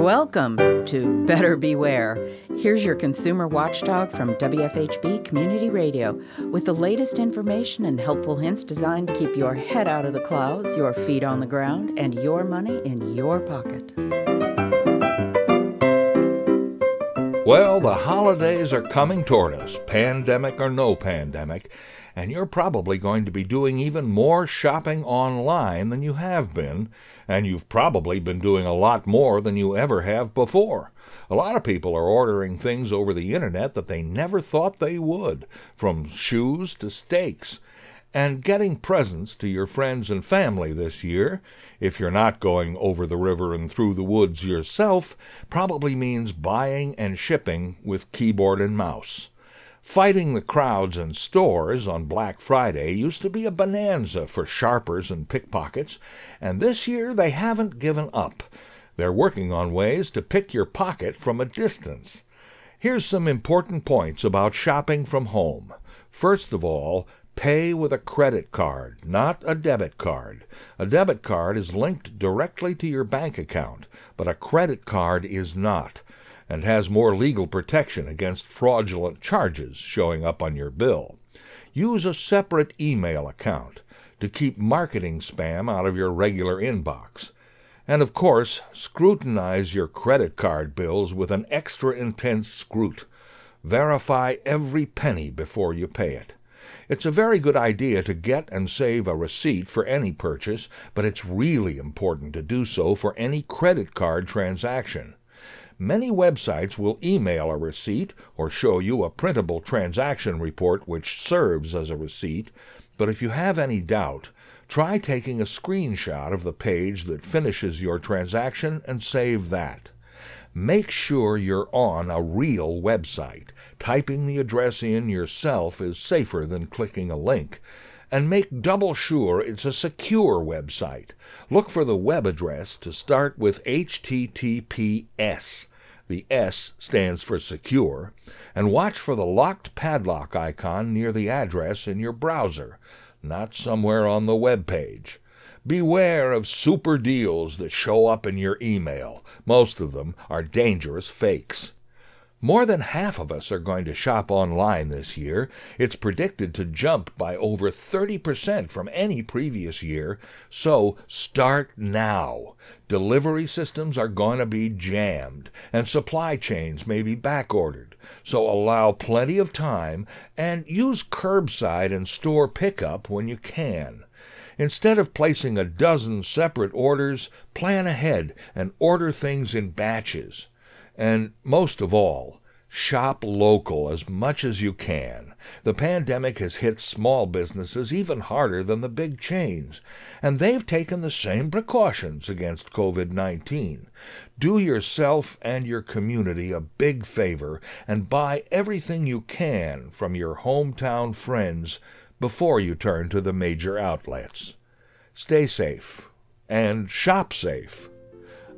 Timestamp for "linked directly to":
71.74-72.86